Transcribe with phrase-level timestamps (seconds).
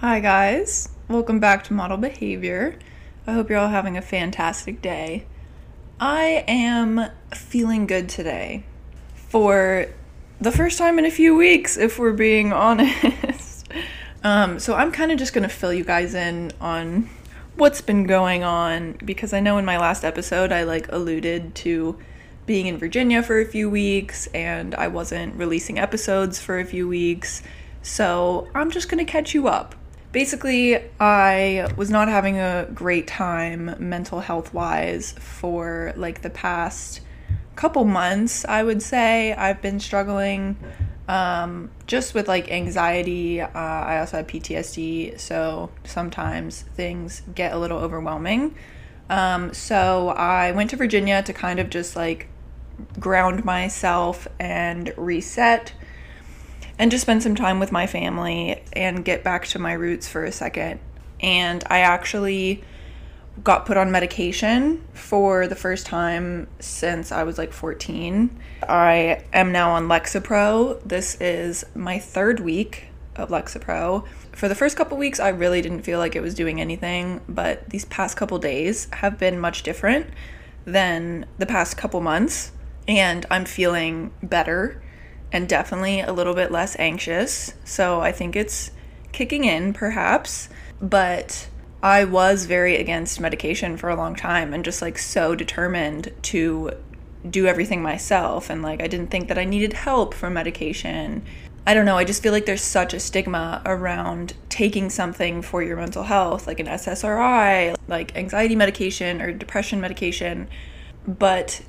[0.00, 0.88] Hi, guys.
[1.08, 2.78] Welcome back to Model Behavior.
[3.26, 5.26] I hope you're all having a fantastic day.
[6.00, 8.64] I am feeling good today
[9.12, 9.88] for
[10.40, 13.68] the first time in a few weeks, if we're being honest.
[14.24, 17.10] um, so, I'm kind of just going to fill you guys in on
[17.56, 21.98] what's been going on because I know in my last episode I like alluded to
[22.46, 26.88] being in Virginia for a few weeks and I wasn't releasing episodes for a few
[26.88, 27.42] weeks.
[27.82, 29.74] So, I'm just going to catch you up
[30.12, 37.00] basically, I was not having a great time mental health wise for like the past
[37.56, 39.32] couple months, I would say.
[39.34, 40.56] I've been struggling
[41.08, 43.40] um, just with like anxiety.
[43.40, 48.54] Uh, I also have PTSD, so sometimes things get a little overwhelming.
[49.08, 52.28] Um, so I went to Virginia to kind of just like
[52.98, 55.72] ground myself and reset
[56.80, 60.24] and just spend some time with my family and get back to my roots for
[60.24, 60.80] a second.
[61.20, 62.64] And I actually
[63.44, 68.30] got put on medication for the first time since I was like 14.
[68.66, 70.80] I am now on Lexapro.
[70.82, 74.06] This is my third week of Lexapro.
[74.32, 77.68] For the first couple weeks, I really didn't feel like it was doing anything, but
[77.68, 80.06] these past couple days have been much different
[80.64, 82.52] than the past couple months,
[82.88, 84.80] and I'm feeling better
[85.32, 87.54] and definitely a little bit less anxious.
[87.64, 88.70] So I think it's
[89.12, 90.48] kicking in perhaps,
[90.80, 91.48] but
[91.82, 96.72] I was very against medication for a long time and just like so determined to
[97.28, 101.22] do everything myself and like I didn't think that I needed help from medication.
[101.66, 105.62] I don't know, I just feel like there's such a stigma around taking something for
[105.62, 110.48] your mental health, like an SSRI, like anxiety medication or depression medication.
[111.06, 111.62] But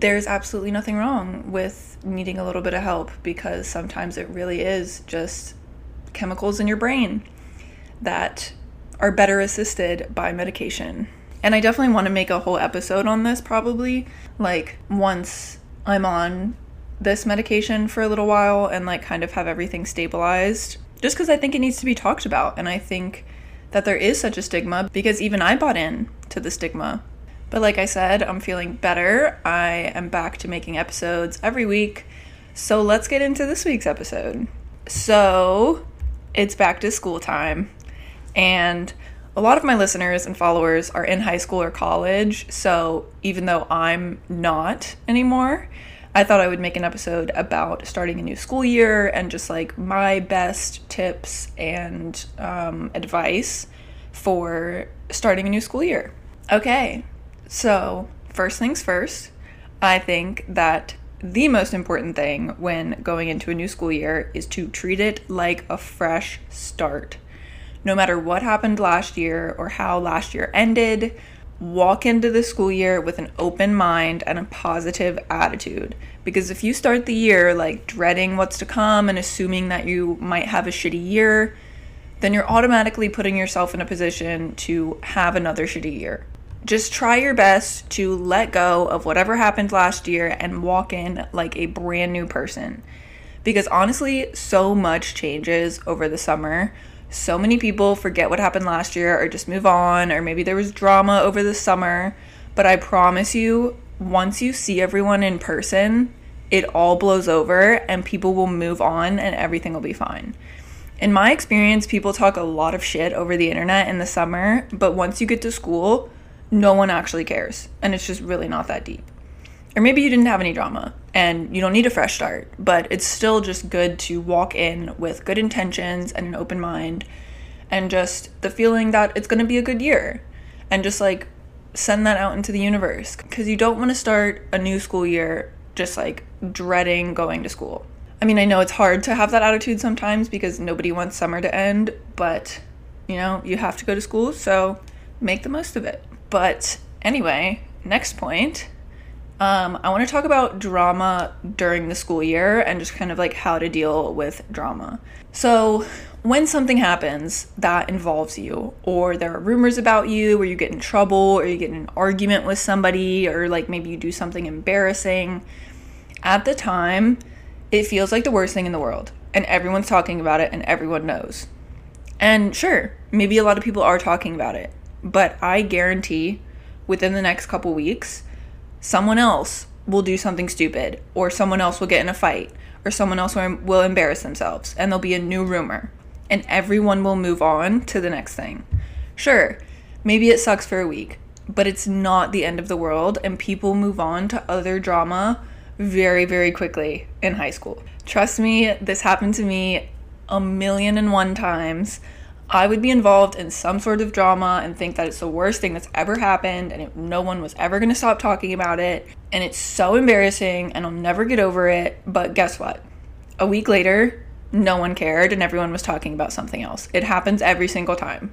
[0.00, 4.60] there's absolutely nothing wrong with needing a little bit of help because sometimes it really
[4.60, 5.54] is just
[6.12, 7.22] chemicals in your brain
[8.02, 8.52] that
[9.00, 11.08] are better assisted by medication.
[11.42, 14.06] And I definitely want to make a whole episode on this probably,
[14.38, 16.56] like once I'm on
[17.00, 20.76] this medication for a little while and like kind of have everything stabilized.
[21.00, 22.58] Just because I think it needs to be talked about.
[22.58, 23.24] And I think
[23.70, 27.02] that there is such a stigma because even I bought in to the stigma
[27.50, 29.38] but like I said, I'm feeling better.
[29.44, 32.06] I am back to making episodes every week.
[32.54, 34.48] So let's get into this week's episode.
[34.88, 35.86] So
[36.34, 37.70] it's back to school time.
[38.34, 38.92] And
[39.36, 42.50] a lot of my listeners and followers are in high school or college.
[42.50, 45.68] So even though I'm not anymore,
[46.14, 49.50] I thought I would make an episode about starting a new school year and just
[49.50, 53.66] like my best tips and um, advice
[54.12, 56.14] for starting a new school year.
[56.50, 57.04] Okay,
[57.48, 59.30] so, first things first,
[59.80, 64.46] I think that the most important thing when going into a new school year is
[64.46, 67.16] to treat it like a fresh start.
[67.84, 71.18] No matter what happened last year or how last year ended,
[71.60, 75.94] walk into the school year with an open mind and a positive attitude.
[76.24, 80.18] Because if you start the year like dreading what's to come and assuming that you
[80.20, 81.56] might have a shitty year,
[82.20, 86.26] then you're automatically putting yourself in a position to have another shitty year
[86.66, 91.26] just try your best to let go of whatever happened last year and walk in
[91.32, 92.82] like a brand new person.
[93.44, 96.74] Because honestly, so much changes over the summer.
[97.08, 100.56] So many people forget what happened last year or just move on, or maybe there
[100.56, 102.16] was drama over the summer.
[102.56, 106.12] But I promise you, once you see everyone in person,
[106.50, 110.34] it all blows over and people will move on and everything will be fine.
[110.98, 114.66] In my experience, people talk a lot of shit over the internet in the summer,
[114.72, 116.10] but once you get to school,
[116.50, 119.04] no one actually cares and it's just really not that deep.
[119.76, 122.86] Or maybe you didn't have any drama and you don't need a fresh start, but
[122.90, 127.04] it's still just good to walk in with good intentions and an open mind
[127.70, 130.22] and just the feeling that it's going to be a good year
[130.70, 131.26] and just like
[131.74, 135.06] send that out into the universe because you don't want to start a new school
[135.06, 137.84] year just like dreading going to school.
[138.20, 141.40] I mean, I know it's hard to have that attitude sometimes because nobody wants summer
[141.40, 142.60] to end, but
[143.08, 144.80] you know, you have to go to school, so
[145.20, 146.02] make the most of it.
[146.30, 148.68] But anyway, next point.
[149.38, 153.18] Um, I want to talk about drama during the school year and just kind of
[153.18, 154.98] like how to deal with drama.
[155.32, 155.84] So,
[156.22, 160.72] when something happens that involves you, or there are rumors about you, or you get
[160.72, 164.10] in trouble, or you get in an argument with somebody, or like maybe you do
[164.10, 165.44] something embarrassing,
[166.22, 167.18] at the time,
[167.70, 169.12] it feels like the worst thing in the world.
[169.34, 171.46] And everyone's talking about it, and everyone knows.
[172.18, 174.72] And sure, maybe a lot of people are talking about it.
[175.06, 176.40] But I guarantee
[176.88, 178.24] within the next couple weeks,
[178.80, 182.50] someone else will do something stupid, or someone else will get in a fight,
[182.84, 185.90] or someone else will embarrass themselves, and there'll be a new rumor.
[186.30, 188.64] and everyone will move on to the next thing.
[189.14, 189.58] Sure,
[190.04, 191.18] maybe it sucks for a week,
[191.48, 195.40] but it's not the end of the world, and people move on to other drama
[195.78, 197.82] very, very quickly in high school.
[198.04, 199.90] Trust me, this happened to me
[200.28, 202.00] a million and one times.
[202.48, 205.60] I would be involved in some sort of drama and think that it's the worst
[205.60, 208.78] thing that's ever happened and it, no one was ever going to stop talking about
[208.78, 209.06] it.
[209.32, 212.00] And it's so embarrassing and I'll never get over it.
[212.06, 212.82] But guess what?
[213.38, 216.88] A week later, no one cared and everyone was talking about something else.
[216.92, 218.32] It happens every single time.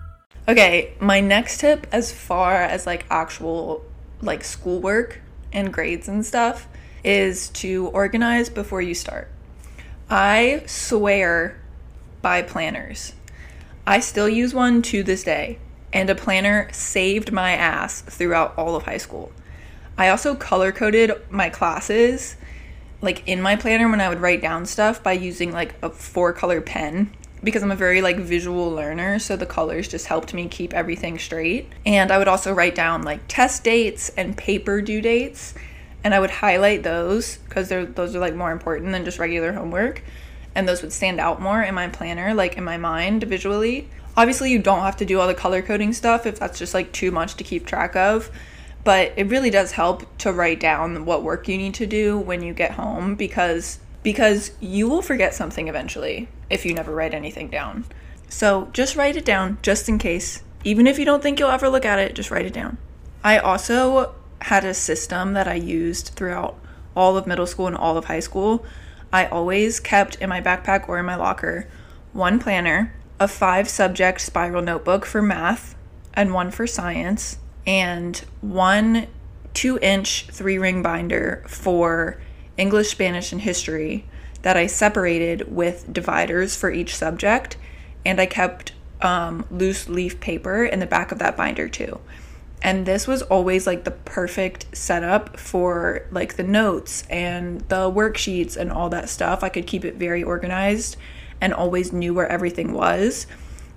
[0.51, 3.85] Okay, my next tip as far as like actual
[4.21, 5.21] like schoolwork
[5.53, 6.67] and grades and stuff
[7.05, 9.29] is to organize before you start.
[10.09, 11.57] I swear
[12.21, 13.13] by planners.
[13.87, 15.57] I still use one to this day,
[15.93, 19.31] and a planner saved my ass throughout all of high school.
[19.97, 22.35] I also color coded my classes
[22.99, 26.33] like in my planner when I would write down stuff by using like a four
[26.33, 30.47] color pen because I'm a very like visual learner, so the colors just helped me
[30.47, 31.71] keep everything straight.
[31.85, 35.53] And I would also write down like test dates and paper due dates,
[36.03, 39.53] and I would highlight those because they're those are like more important than just regular
[39.53, 40.03] homework,
[40.55, 43.89] and those would stand out more in my planner, like in my mind visually.
[44.15, 46.91] Obviously, you don't have to do all the color coding stuff if that's just like
[46.91, 48.29] too much to keep track of.
[48.83, 52.41] But it really does help to write down what work you need to do when
[52.41, 57.49] you get home because because you will forget something eventually if you never write anything
[57.49, 57.85] down.
[58.29, 60.43] So just write it down just in case.
[60.63, 62.77] Even if you don't think you'll ever look at it, just write it down.
[63.23, 66.57] I also had a system that I used throughout
[66.95, 68.65] all of middle school and all of high school.
[69.13, 71.67] I always kept in my backpack or in my locker
[72.13, 75.75] one planner, a five subject spiral notebook for math,
[76.13, 79.07] and one for science, and one
[79.53, 82.19] two inch three ring binder for
[82.57, 84.05] English, Spanish, and history
[84.41, 87.57] that I separated with dividers for each subject,
[88.05, 91.99] and I kept um, loose leaf paper in the back of that binder too.
[92.63, 98.55] And this was always like the perfect setup for like the notes and the worksheets
[98.55, 99.43] and all that stuff.
[99.43, 100.95] I could keep it very organized
[101.39, 103.25] and always knew where everything was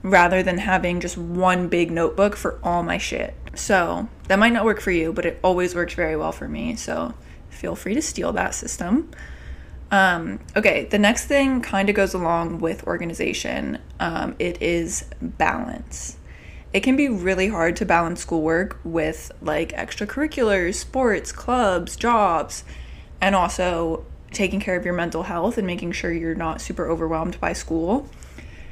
[0.03, 3.35] rather than having just one big notebook for all my shit.
[3.55, 6.77] So that might not work for you, but it always worked very well for me.
[6.77, 7.15] So
[7.55, 9.11] feel free to steal that system.
[9.91, 13.79] Um, okay, the next thing kind of goes along with organization.
[14.01, 16.17] Um, it is balance.
[16.73, 22.65] It can be really hard to balance schoolwork with like extracurriculars, sports, clubs, jobs,
[23.21, 27.41] and also taking care of your mental health and making sure you're not super overwhelmed
[27.41, 28.09] by school.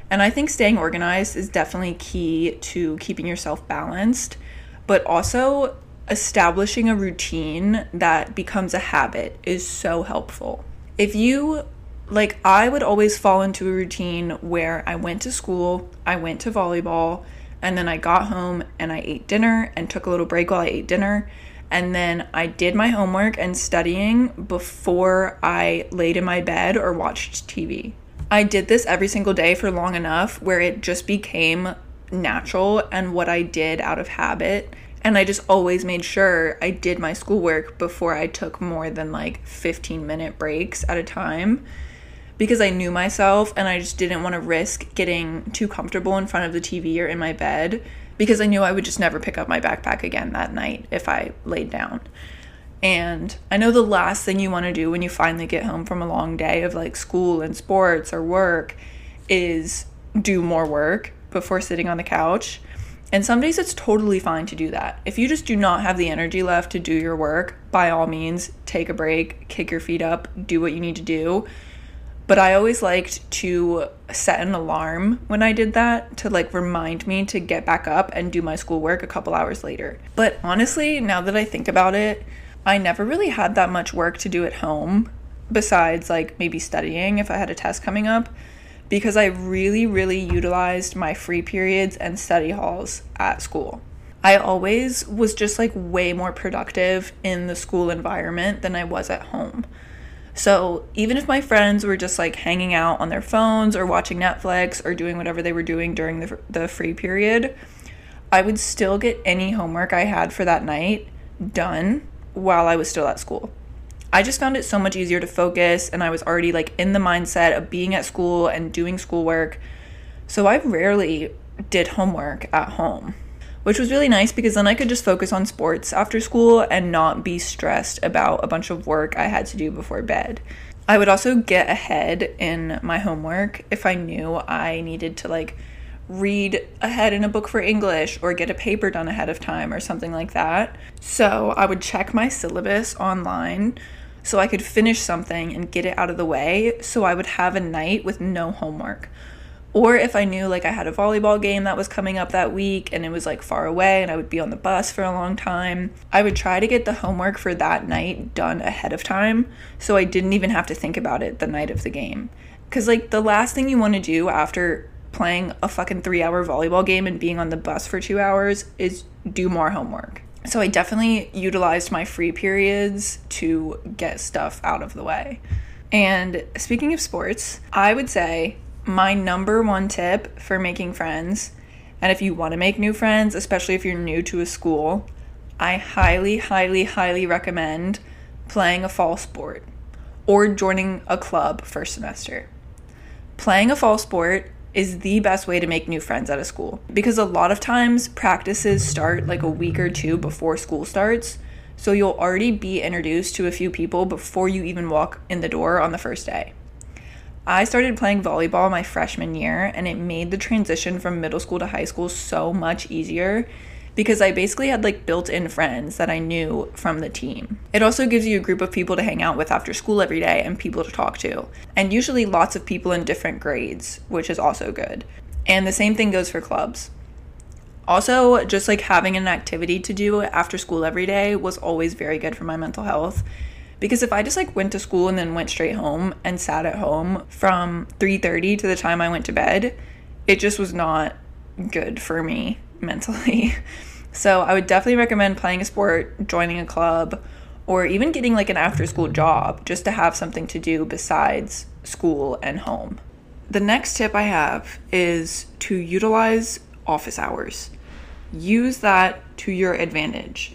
[0.09, 4.37] And I think staying organized is definitely key to keeping yourself balanced,
[4.85, 5.77] but also
[6.09, 10.63] establishing a routine that becomes a habit is so helpful.
[10.97, 11.63] If you
[12.09, 16.41] like I would always fall into a routine where I went to school, I went
[16.41, 17.23] to volleyball,
[17.61, 20.59] and then I got home and I ate dinner and took a little break while
[20.61, 21.29] I ate dinner.
[21.71, 26.93] And then I did my homework and studying before I laid in my bed or
[26.93, 27.93] watched TV.
[28.29, 31.75] I did this every single day for long enough where it just became
[32.13, 36.69] natural and what I did out of habit and I just always made sure I
[36.71, 41.65] did my schoolwork before I took more than like 15 minute breaks at a time
[42.37, 46.27] because I knew myself and I just didn't want to risk getting too comfortable in
[46.27, 47.83] front of the TV or in my bed
[48.17, 51.09] because I knew I would just never pick up my backpack again that night if
[51.09, 51.99] I laid down.
[52.81, 55.85] And I know the last thing you want to do when you finally get home
[55.85, 58.75] from a long day of like school and sports or work
[59.29, 59.85] is
[60.19, 62.61] do more work before sitting on the couch.
[63.11, 64.99] And some days it's totally fine to do that.
[65.05, 68.07] If you just do not have the energy left to do your work, by all
[68.07, 71.45] means, take a break, kick your feet up, do what you need to do.
[72.25, 77.05] But I always liked to set an alarm when I did that to like remind
[77.05, 79.99] me to get back up and do my schoolwork a couple hours later.
[80.15, 82.25] But honestly, now that I think about it,
[82.65, 85.11] I never really had that much work to do at home
[85.51, 88.29] besides like maybe studying if I had a test coming up
[88.93, 93.81] because I really, really utilized my free periods and study halls at school.
[94.23, 99.09] I always was just like way more productive in the school environment than I was
[99.09, 99.65] at home.
[100.35, 104.19] So even if my friends were just like hanging out on their phones or watching
[104.19, 107.57] Netflix or doing whatever they were doing during the, the free period,
[108.31, 111.07] I would still get any homework I had for that night
[111.51, 113.51] done while I was still at school.
[114.13, 116.93] I just found it so much easier to focus, and I was already like in
[116.93, 119.59] the mindset of being at school and doing schoolwork.
[120.27, 121.31] So I rarely
[121.71, 123.15] did homework at home,
[123.63, 126.91] which was really nice because then I could just focus on sports after school and
[126.91, 130.41] not be stressed about a bunch of work I had to do before bed.
[130.87, 135.57] I would also get ahead in my homework if I knew I needed to like
[136.07, 139.73] read ahead in a book for English or get a paper done ahead of time
[139.73, 140.75] or something like that.
[141.01, 143.79] So I would check my syllabus online
[144.23, 147.25] so I could finish something and get it out of the way so I would
[147.25, 149.09] have a night with no homework.
[149.73, 152.53] Or if I knew like I had a volleyball game that was coming up that
[152.53, 155.03] week and it was like far away and I would be on the bus for
[155.03, 158.93] a long time, I would try to get the homework for that night done ahead
[158.93, 161.89] of time so I didn't even have to think about it the night of the
[161.89, 162.29] game.
[162.69, 166.85] Cuz like the last thing you want to do after playing a fucking 3-hour volleyball
[166.85, 170.21] game and being on the bus for 2 hours is do more homework.
[170.45, 175.39] So I definitely utilized my free periods to get stuff out of the way.
[175.91, 181.51] And speaking of sports, I would say my number one tip for making friends,
[182.01, 185.07] and if you want to make new friends, especially if you're new to a school,
[185.59, 187.99] I highly, highly, highly recommend
[188.49, 189.63] playing a fall sport
[190.25, 192.49] or joining a club first semester.
[193.37, 196.81] Playing a fall sport is the best way to make new friends at a school
[196.91, 201.37] because a lot of times practices start like a week or two before school starts.
[201.75, 205.49] So you'll already be introduced to a few people before you even walk in the
[205.49, 206.53] door on the first day.
[207.45, 211.59] I started playing volleyball my freshman year, and it made the transition from middle school
[211.59, 213.49] to high school so much easier
[213.95, 217.59] because I basically had like built in friends that I knew from the team.
[217.73, 220.19] It also gives you a group of people to hang out with after school every
[220.19, 224.29] day and people to talk to, and usually lots of people in different grades, which
[224.29, 225.05] is also good.
[225.45, 226.89] And the same thing goes for clubs.
[227.87, 232.17] Also, just like having an activity to do after school every day was always very
[232.17, 233.23] good for my mental health
[233.83, 236.65] because if I just like went to school and then went straight home and sat
[236.65, 239.77] at home from 3:30 to the time I went to bed,
[240.25, 241.17] it just was not
[241.69, 243.55] good for me mentally.
[244.15, 247.19] So, I would definitely recommend playing a sport, joining a club,
[247.65, 251.65] or even getting like an after school job just to have something to do besides
[251.83, 252.99] school and home.
[253.49, 257.71] The next tip I have is to utilize office hours.
[258.31, 260.53] Use that to your advantage.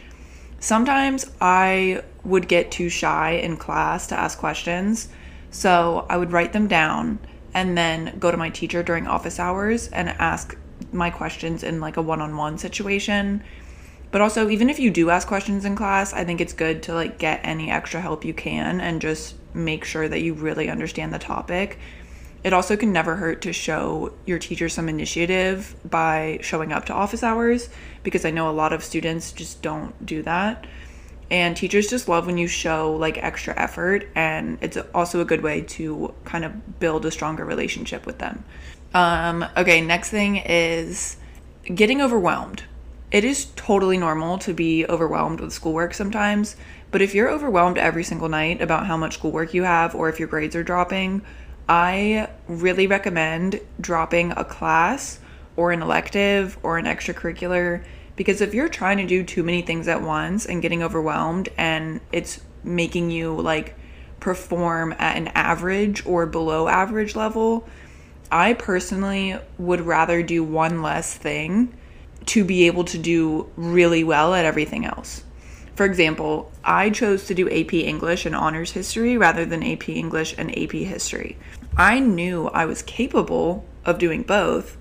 [0.61, 5.09] Sometimes I would get too shy in class to ask questions.
[5.51, 7.21] So I would write them down
[7.55, 10.57] and then go to my teacher during office hours and ask
[10.93, 13.43] my questions in like a one on one situation.
[14.11, 16.95] But also, even if you do ask questions in class, I think it's good to
[16.95, 21.13] like get any extra help you can and just make sure that you really understand
[21.13, 21.79] the topic.
[22.45, 26.95] It also can never hurt to show your teacher some initiative by showing up to
[26.95, 27.69] office hours
[28.03, 30.67] because I know a lot of students just don't do that.
[31.31, 35.43] And teachers just love when you show like extra effort, and it's also a good
[35.43, 38.45] way to kind of build a stronger relationship with them.
[38.95, 41.17] Um, okay, next thing is
[41.65, 42.63] getting overwhelmed.
[43.11, 46.57] It is totally normal to be overwhelmed with schoolwork sometimes,
[46.91, 50.19] but if you're overwhelmed every single night about how much schoolwork you have or if
[50.19, 51.23] your grades are dropping,
[51.69, 55.21] I really recommend dropping a class
[55.57, 57.85] or an elective or an extracurricular
[58.17, 62.01] because if you're trying to do too many things at once and getting overwhelmed and
[62.11, 63.75] it's making you like
[64.19, 67.69] perform at an average or below average level,
[68.31, 71.75] I personally would rather do one less thing
[72.27, 75.25] to be able to do really well at everything else.
[75.75, 80.35] For example, I chose to do AP English and Honors History rather than AP English
[80.37, 81.39] and AP History.
[81.77, 84.77] I knew I was capable of doing both,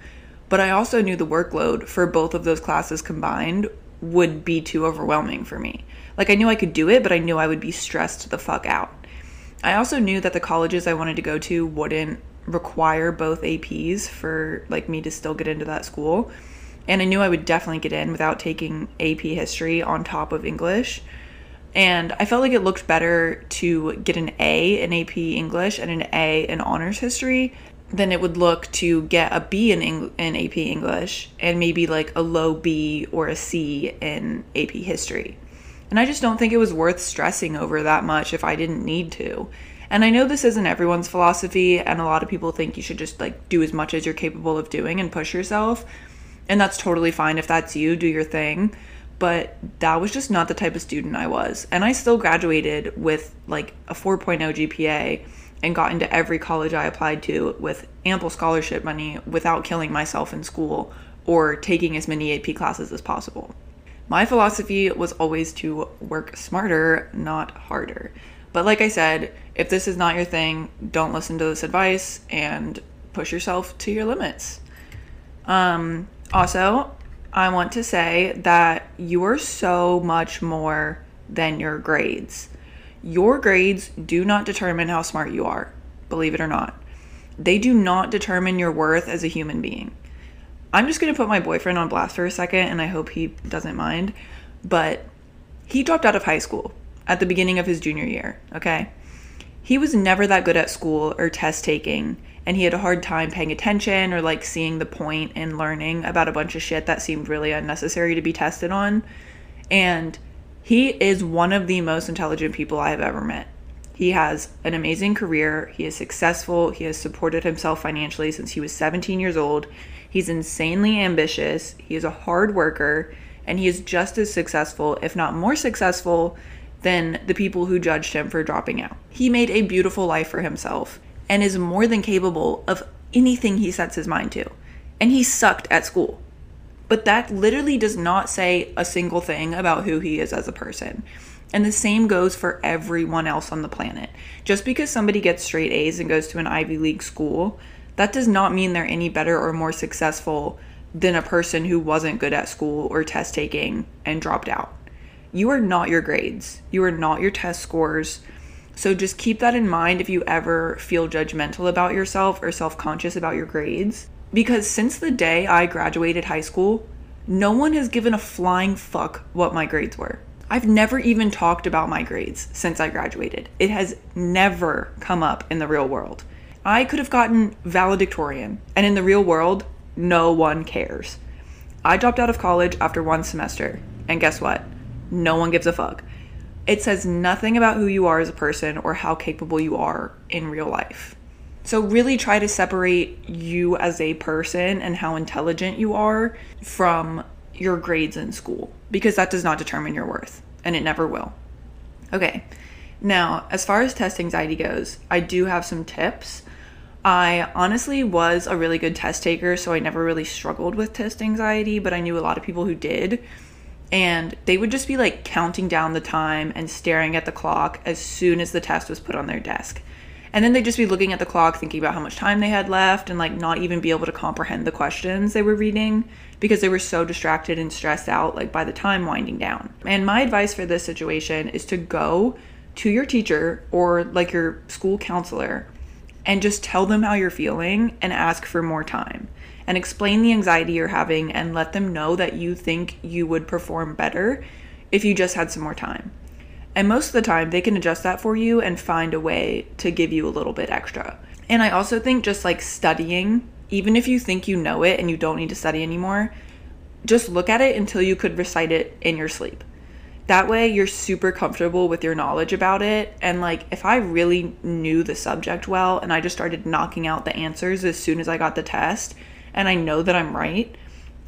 [0.50, 3.70] but I also knew the workload for both of those classes combined
[4.02, 5.86] would be too overwhelming for me.
[6.18, 8.38] Like I knew I could do it, but I knew I would be stressed the
[8.38, 8.94] fuck out.
[9.64, 14.08] I also knew that the colleges I wanted to go to wouldn't require both APs
[14.08, 16.32] for like me to still get into that school.
[16.88, 20.46] And I knew I would definitely get in without taking AP history on top of
[20.46, 21.02] English.
[21.76, 25.92] And I felt like it looked better to get an A in AP English and
[25.92, 27.54] an A in honors history
[27.90, 31.88] than it would look to get a B in, Eng- in AP English and maybe
[31.88, 35.38] like a low B or a C in AP History.
[35.90, 38.84] And I just don't think it was worth stressing over that much if I didn't
[38.84, 39.48] need to.
[39.90, 42.98] And I know this isn't everyone's philosophy, and a lot of people think you should
[42.98, 45.86] just like do as much as you're capable of doing and push yourself.
[46.50, 48.76] And that's totally fine if that's you, do your thing.
[49.20, 51.68] but that was just not the type of student I was.
[51.72, 55.26] And I still graduated with like a 4.0 GPA
[55.64, 60.34] and got into every college I applied to with ample scholarship money without killing myself
[60.34, 60.94] in school
[61.26, 63.56] or taking as many AP classes as possible.
[64.08, 68.14] My philosophy was always to work smarter, not harder.
[68.54, 72.22] But like I said, if this is not your thing, don't listen to this advice
[72.30, 72.80] and
[73.14, 74.62] push yourself to your limits.
[75.46, 76.92] Um, also,
[77.34, 81.00] I want to say that you are so much more
[81.30, 82.50] than your grades.
[83.04, 85.72] Your grades do not determine how smart you are,
[86.10, 86.82] believe it or not.
[87.38, 89.96] They do not determine your worth as a human being.
[90.74, 93.10] I'm just going to put my boyfriend on blast for a second, and I hope
[93.10, 94.14] he doesn't mind.
[94.64, 95.06] But
[95.66, 96.74] he dropped out of high school
[97.08, 98.90] at the beginning of his junior year, okay?
[99.62, 103.04] He was never that good at school or test taking, and he had a hard
[103.04, 106.86] time paying attention or like seeing the point in learning about a bunch of shit
[106.86, 109.04] that seemed really unnecessary to be tested on.
[109.70, 110.18] And
[110.64, 113.48] he is one of the most intelligent people I have ever met.
[113.94, 115.74] He has an amazing career.
[115.76, 116.70] He is successful.
[116.70, 119.66] He has supported himself financially since he was 17 years old.
[120.10, 121.76] He's insanely ambitious.
[121.80, 123.14] He is a hard worker.
[123.46, 126.38] And he is just as successful, if not more successful,
[126.88, 128.96] than the people who judged him for dropping out.
[129.10, 132.82] He made a beautiful life for himself and is more than capable of
[133.14, 134.50] anything he sets his mind to.
[135.02, 136.22] And he sucked at school.
[136.88, 140.54] But that literally does not say a single thing about who he is as a
[140.54, 141.04] person.
[141.52, 144.10] And the same goes for everyone else on the planet.
[144.46, 147.60] Just because somebody gets straight A's and goes to an Ivy League school,
[147.98, 150.58] that does not mean they're any better or more successful
[150.96, 154.74] than a person who wasn't good at school or test taking and dropped out.
[155.32, 158.22] You are not your grades, you are not your test scores.
[158.76, 162.78] So just keep that in mind if you ever feel judgmental about yourself or self
[162.78, 164.08] conscious about your grades.
[164.34, 166.88] Because since the day I graduated high school,
[167.26, 170.20] no one has given a flying fuck what my grades were.
[170.50, 173.50] I've never even talked about my grades since I graduated.
[173.60, 176.24] It has never come up in the real world.
[176.64, 179.66] I could have gotten valedictorian, and in the real world,
[179.96, 181.18] no one cares.
[181.84, 184.64] I dropped out of college after one semester, and guess what?
[185.12, 186.04] No one gives a fuck.
[186.66, 190.12] It says nothing about who you are as a person or how capable you are
[190.30, 191.16] in real life.
[191.64, 197.24] So, really try to separate you as a person and how intelligent you are from
[197.54, 201.34] your grades in school because that does not determine your worth and it never will.
[202.14, 202.44] Okay,
[203.02, 206.44] now as far as test anxiety goes, I do have some tips.
[207.04, 211.22] I honestly was a really good test taker, so I never really struggled with test
[211.22, 213.24] anxiety, but I knew a lot of people who did.
[213.92, 217.80] And they would just be like counting down the time and staring at the clock
[217.86, 219.82] as soon as the test was put on their desk.
[220.34, 222.50] And then they'd just be looking at the clock, thinking about how much time they
[222.50, 226.04] had left, and like not even be able to comprehend the questions they were reading
[226.40, 229.74] because they were so distracted and stressed out, like by the time winding down.
[229.86, 232.38] And my advice for this situation is to go
[232.76, 235.66] to your teacher or like your school counselor
[236.26, 239.28] and just tell them how you're feeling and ask for more time
[239.68, 243.48] and explain the anxiety you're having and let them know that you think you would
[243.48, 244.44] perform better
[244.92, 246.12] if you just had some more time.
[246.74, 249.68] And most of the time, they can adjust that for you and find a way
[249.78, 251.20] to give you a little bit extra.
[251.50, 255.10] And I also think just like studying, even if you think you know it and
[255.10, 256.34] you don't need to study anymore,
[257.06, 259.64] just look at it until you could recite it in your sleep.
[260.28, 263.18] That way, you're super comfortable with your knowledge about it.
[263.22, 267.24] And like, if I really knew the subject well and I just started knocking out
[267.24, 269.16] the answers as soon as I got the test,
[269.58, 270.74] and I know that I'm right,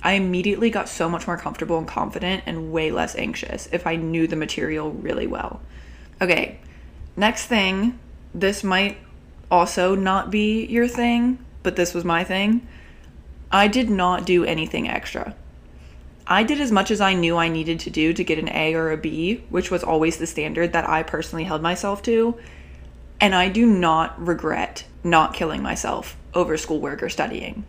[0.04, 3.96] I immediately got so much more comfortable and confident and way less anxious if I
[3.96, 5.62] knew the material really well.
[6.22, 6.60] Okay,
[7.18, 8.00] next thing,
[8.34, 8.98] this might
[9.50, 12.66] also not be your thing, but this was my thing.
[13.52, 15.36] I did not do anything extra.
[16.28, 18.76] I did as much as I knew I needed to do to get an A
[18.76, 22.38] or a B, which was always the standard that I personally held myself to.
[23.20, 27.66] And I do not regret not killing myself over schoolwork or studying.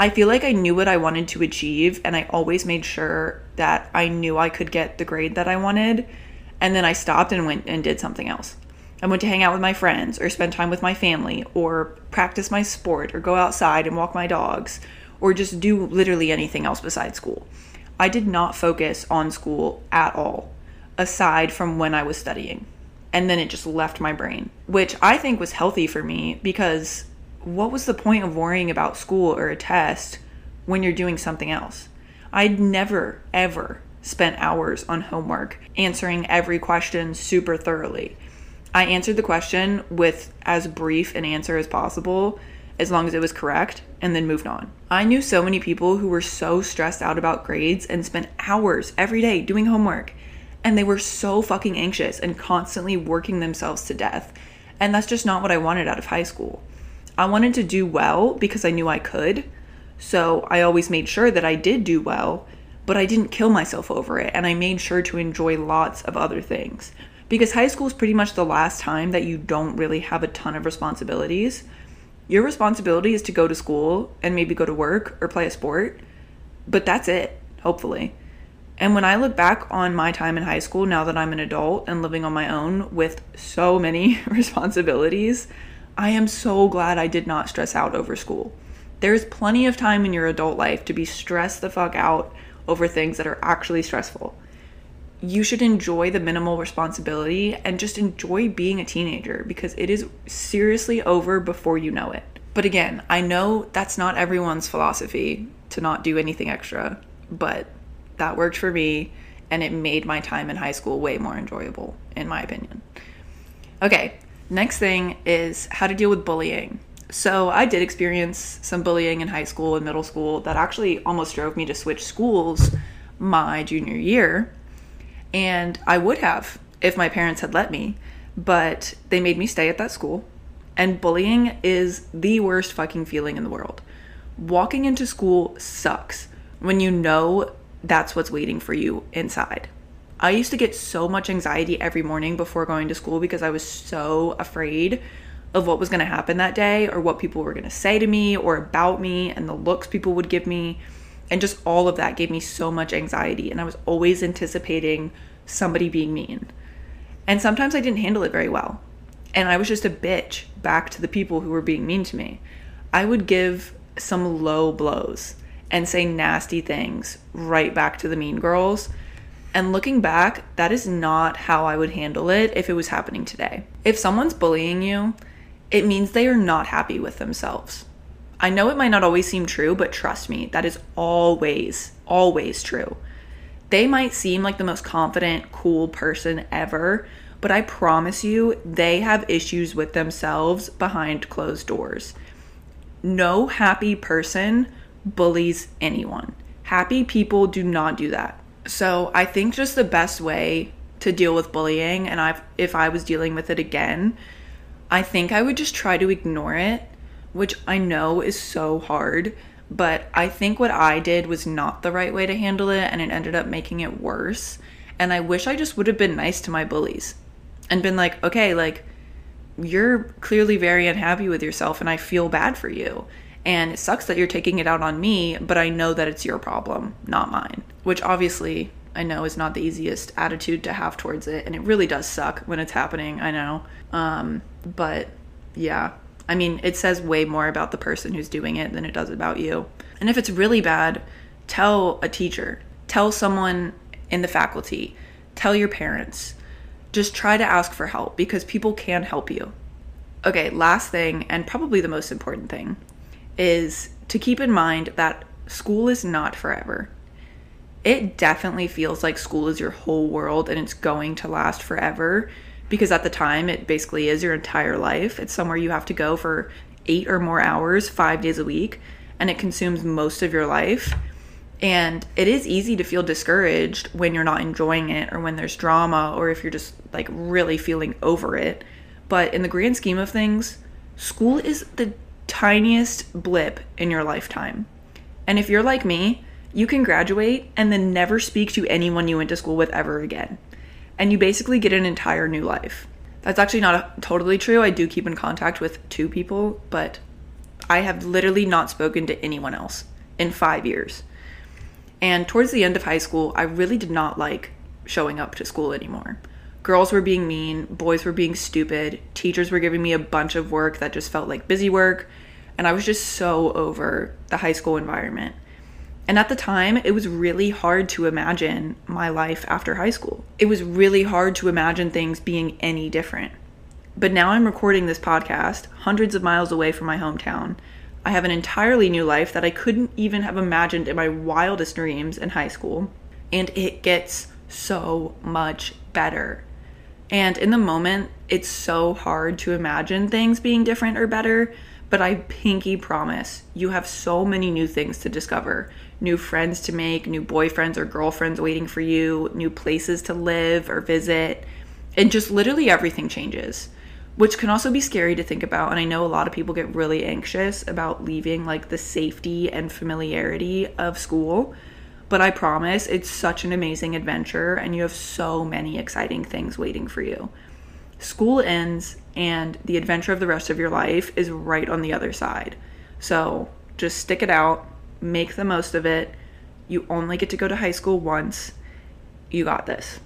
[0.00, 3.42] I feel like I knew what I wanted to achieve, and I always made sure
[3.56, 6.06] that I knew I could get the grade that I wanted.
[6.60, 8.56] And then I stopped and went and did something else.
[9.02, 11.96] I went to hang out with my friends, or spend time with my family, or
[12.10, 14.80] practice my sport, or go outside and walk my dogs,
[15.20, 17.46] or just do literally anything else besides school.
[17.98, 20.50] I did not focus on school at all,
[20.96, 22.66] aside from when I was studying.
[23.12, 27.04] And then it just left my brain, which I think was healthy for me because
[27.44, 30.18] what was the point of worrying about school or a test
[30.66, 31.88] when you're doing something else?
[32.32, 38.16] I'd never, ever spent hours on homework answering every question super thoroughly.
[38.74, 42.38] I answered the question with as brief an answer as possible,
[42.78, 44.70] as long as it was correct and then moved on.
[44.90, 48.92] I knew so many people who were so stressed out about grades and spent hours
[48.96, 50.12] every day doing homework
[50.64, 54.32] and they were so fucking anxious and constantly working themselves to death.
[54.80, 56.62] And that's just not what I wanted out of high school.
[57.18, 59.44] I wanted to do well because I knew I could.
[59.98, 62.46] So I always made sure that I did do well,
[62.86, 64.30] but I didn't kill myself over it.
[64.32, 66.92] And I made sure to enjoy lots of other things.
[67.28, 70.28] Because high school is pretty much the last time that you don't really have a
[70.28, 71.64] ton of responsibilities.
[72.28, 75.50] Your responsibility is to go to school and maybe go to work or play a
[75.50, 75.98] sport,
[76.68, 78.14] but that's it, hopefully.
[78.78, 81.40] And when I look back on my time in high school, now that I'm an
[81.40, 85.48] adult and living on my own with so many responsibilities,
[85.98, 88.52] I am so glad I did not stress out over school.
[89.00, 92.32] There's plenty of time in your adult life to be stressed the fuck out
[92.68, 94.38] over things that are actually stressful.
[95.20, 100.06] You should enjoy the minimal responsibility and just enjoy being a teenager because it is
[100.28, 102.22] seriously over before you know it.
[102.54, 107.66] But again, I know that's not everyone's philosophy to not do anything extra, but
[108.18, 109.12] that worked for me
[109.50, 112.82] and it made my time in high school way more enjoyable, in my opinion.
[113.82, 114.18] Okay,
[114.50, 116.80] next thing is how to deal with bullying.
[117.10, 121.34] So, I did experience some bullying in high school and middle school that actually almost
[121.34, 122.70] drove me to switch schools
[123.18, 124.52] my junior year.
[125.32, 127.96] And I would have if my parents had let me,
[128.36, 130.24] but they made me stay at that school.
[130.76, 133.82] And bullying is the worst fucking feeling in the world.
[134.36, 136.28] Walking into school sucks
[136.60, 139.68] when you know that's what's waiting for you inside.
[140.20, 143.50] I used to get so much anxiety every morning before going to school because I
[143.50, 145.00] was so afraid
[145.54, 147.98] of what was going to happen that day or what people were going to say
[147.98, 150.80] to me or about me and the looks people would give me.
[151.30, 153.50] And just all of that gave me so much anxiety.
[153.50, 155.12] And I was always anticipating
[155.46, 156.50] somebody being mean.
[157.26, 158.80] And sometimes I didn't handle it very well.
[159.34, 162.16] And I was just a bitch back to the people who were being mean to
[162.16, 162.40] me.
[162.92, 165.36] I would give some low blows
[165.70, 168.88] and say nasty things right back to the mean girls.
[169.54, 173.24] And looking back, that is not how I would handle it if it was happening
[173.24, 173.64] today.
[173.84, 175.14] If someone's bullying you,
[175.70, 177.84] it means they are not happy with themselves.
[178.40, 182.62] I know it might not always seem true, but trust me, that is always, always
[182.62, 182.96] true.
[183.70, 187.06] They might seem like the most confident, cool person ever,
[187.40, 192.14] but I promise you, they have issues with themselves behind closed doors.
[193.02, 194.72] No happy person
[195.04, 196.34] bullies anyone.
[196.64, 198.37] Happy people do not do that.
[198.68, 202.90] So I think just the best way to deal with bullying, and I if I
[202.90, 204.16] was dealing with it again,
[204.90, 206.82] I think I would just try to ignore it,
[207.32, 209.34] which I know is so hard.
[209.70, 213.00] But I think what I did was not the right way to handle it, and
[213.00, 214.58] it ended up making it worse.
[214.98, 217.14] And I wish I just would have been nice to my bullies
[217.70, 218.84] and been like, okay, like,
[219.58, 223.06] you're clearly very unhappy with yourself, and I feel bad for you.
[223.44, 226.24] And it sucks that you're taking it out on me, but I know that it's
[226.24, 227.62] your problem, not mine.
[227.82, 231.46] Which obviously I know is not the easiest attitude to have towards it.
[231.46, 233.64] And it really does suck when it's happening, I know.
[233.92, 235.08] Um, but
[235.54, 235.92] yeah,
[236.28, 239.08] I mean, it says way more about the person who's doing it than it does
[239.08, 239.66] about you.
[240.00, 241.00] And if it's really bad,
[241.46, 243.72] tell a teacher, tell someone
[244.10, 244.94] in the faculty,
[245.34, 246.34] tell your parents.
[246.92, 249.52] Just try to ask for help because people can help you.
[250.24, 252.76] Okay, last thing, and probably the most important thing
[253.38, 256.90] is to keep in mind that school is not forever.
[257.84, 262.28] It definitely feels like school is your whole world and it's going to last forever
[262.68, 265.18] because at the time it basically is your entire life.
[265.18, 266.50] It's somewhere you have to go for
[266.86, 268.80] eight or more hours, five days a week,
[269.18, 270.94] and it consumes most of your life.
[271.60, 275.56] And it is easy to feel discouraged when you're not enjoying it or when there's
[275.56, 278.64] drama or if you're just like really feeling over it.
[279.08, 280.58] But in the grand scheme of things,
[280.96, 281.94] school is the
[282.28, 284.66] tiniest blip in your lifetime.
[285.26, 289.16] And if you're like me, you can graduate and then never speak to anyone you
[289.16, 290.38] went to school with ever again.
[290.96, 292.86] And you basically get an entire new life.
[293.22, 294.62] That's actually not totally true.
[294.62, 297.00] I do keep in contact with two people, but
[297.68, 299.84] I have literally not spoken to anyone else
[300.18, 301.02] in five years.
[302.00, 304.50] And towards the end of high school, I really did not like
[304.84, 306.18] showing up to school anymore.
[306.62, 310.50] Girls were being mean, boys were being stupid, teachers were giving me a bunch of
[310.52, 312.08] work that just felt like busy work,
[312.58, 315.34] and I was just so over the high school environment.
[316.08, 320.24] And at the time, it was really hard to imagine my life after high school.
[320.38, 323.32] It was really hard to imagine things being any different.
[323.96, 327.56] But now I'm recording this podcast hundreds of miles away from my hometown.
[328.04, 331.74] I have an entirely new life that I couldn't even have imagined in my wildest
[331.74, 332.90] dreams in high school.
[333.30, 336.42] And it gets so much better.
[337.10, 341.54] And in the moment, it's so hard to imagine things being different or better
[341.90, 346.72] But I pinky promise you have so many new things to discover new friends to
[346.72, 351.44] make, new boyfriends or girlfriends waiting for you, new places to live or visit,
[351.96, 353.70] and just literally everything changes,
[354.16, 355.70] which can also be scary to think about.
[355.70, 359.50] And I know a lot of people get really anxious about leaving like the safety
[359.50, 361.54] and familiarity of school.
[362.08, 366.56] But I promise it's such an amazing adventure, and you have so many exciting things
[366.56, 367.28] waiting for you.
[367.98, 371.92] School ends, and the adventure of the rest of your life is right on the
[371.92, 372.56] other side.
[373.00, 374.66] So just stick it out,
[375.00, 376.14] make the most of it.
[376.66, 378.52] You only get to go to high school once.
[379.30, 380.00] You got this.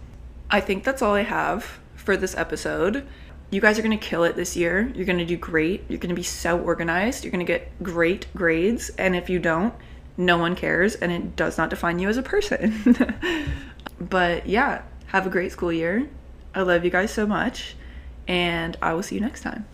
[0.51, 3.07] I think that's all I have for this episode.
[3.51, 4.91] You guys are to kill it this year.
[4.95, 5.85] You're to do great.
[5.89, 7.25] You're to be so organized.
[7.25, 8.91] You're to get great grades.
[8.91, 9.75] And if you don't,
[10.17, 12.97] no one cares and it does not define you as a person.
[14.01, 16.09] but yeah, have a great school year.
[16.55, 17.77] I love you guys so much.
[18.29, 19.67] And I will see you next time.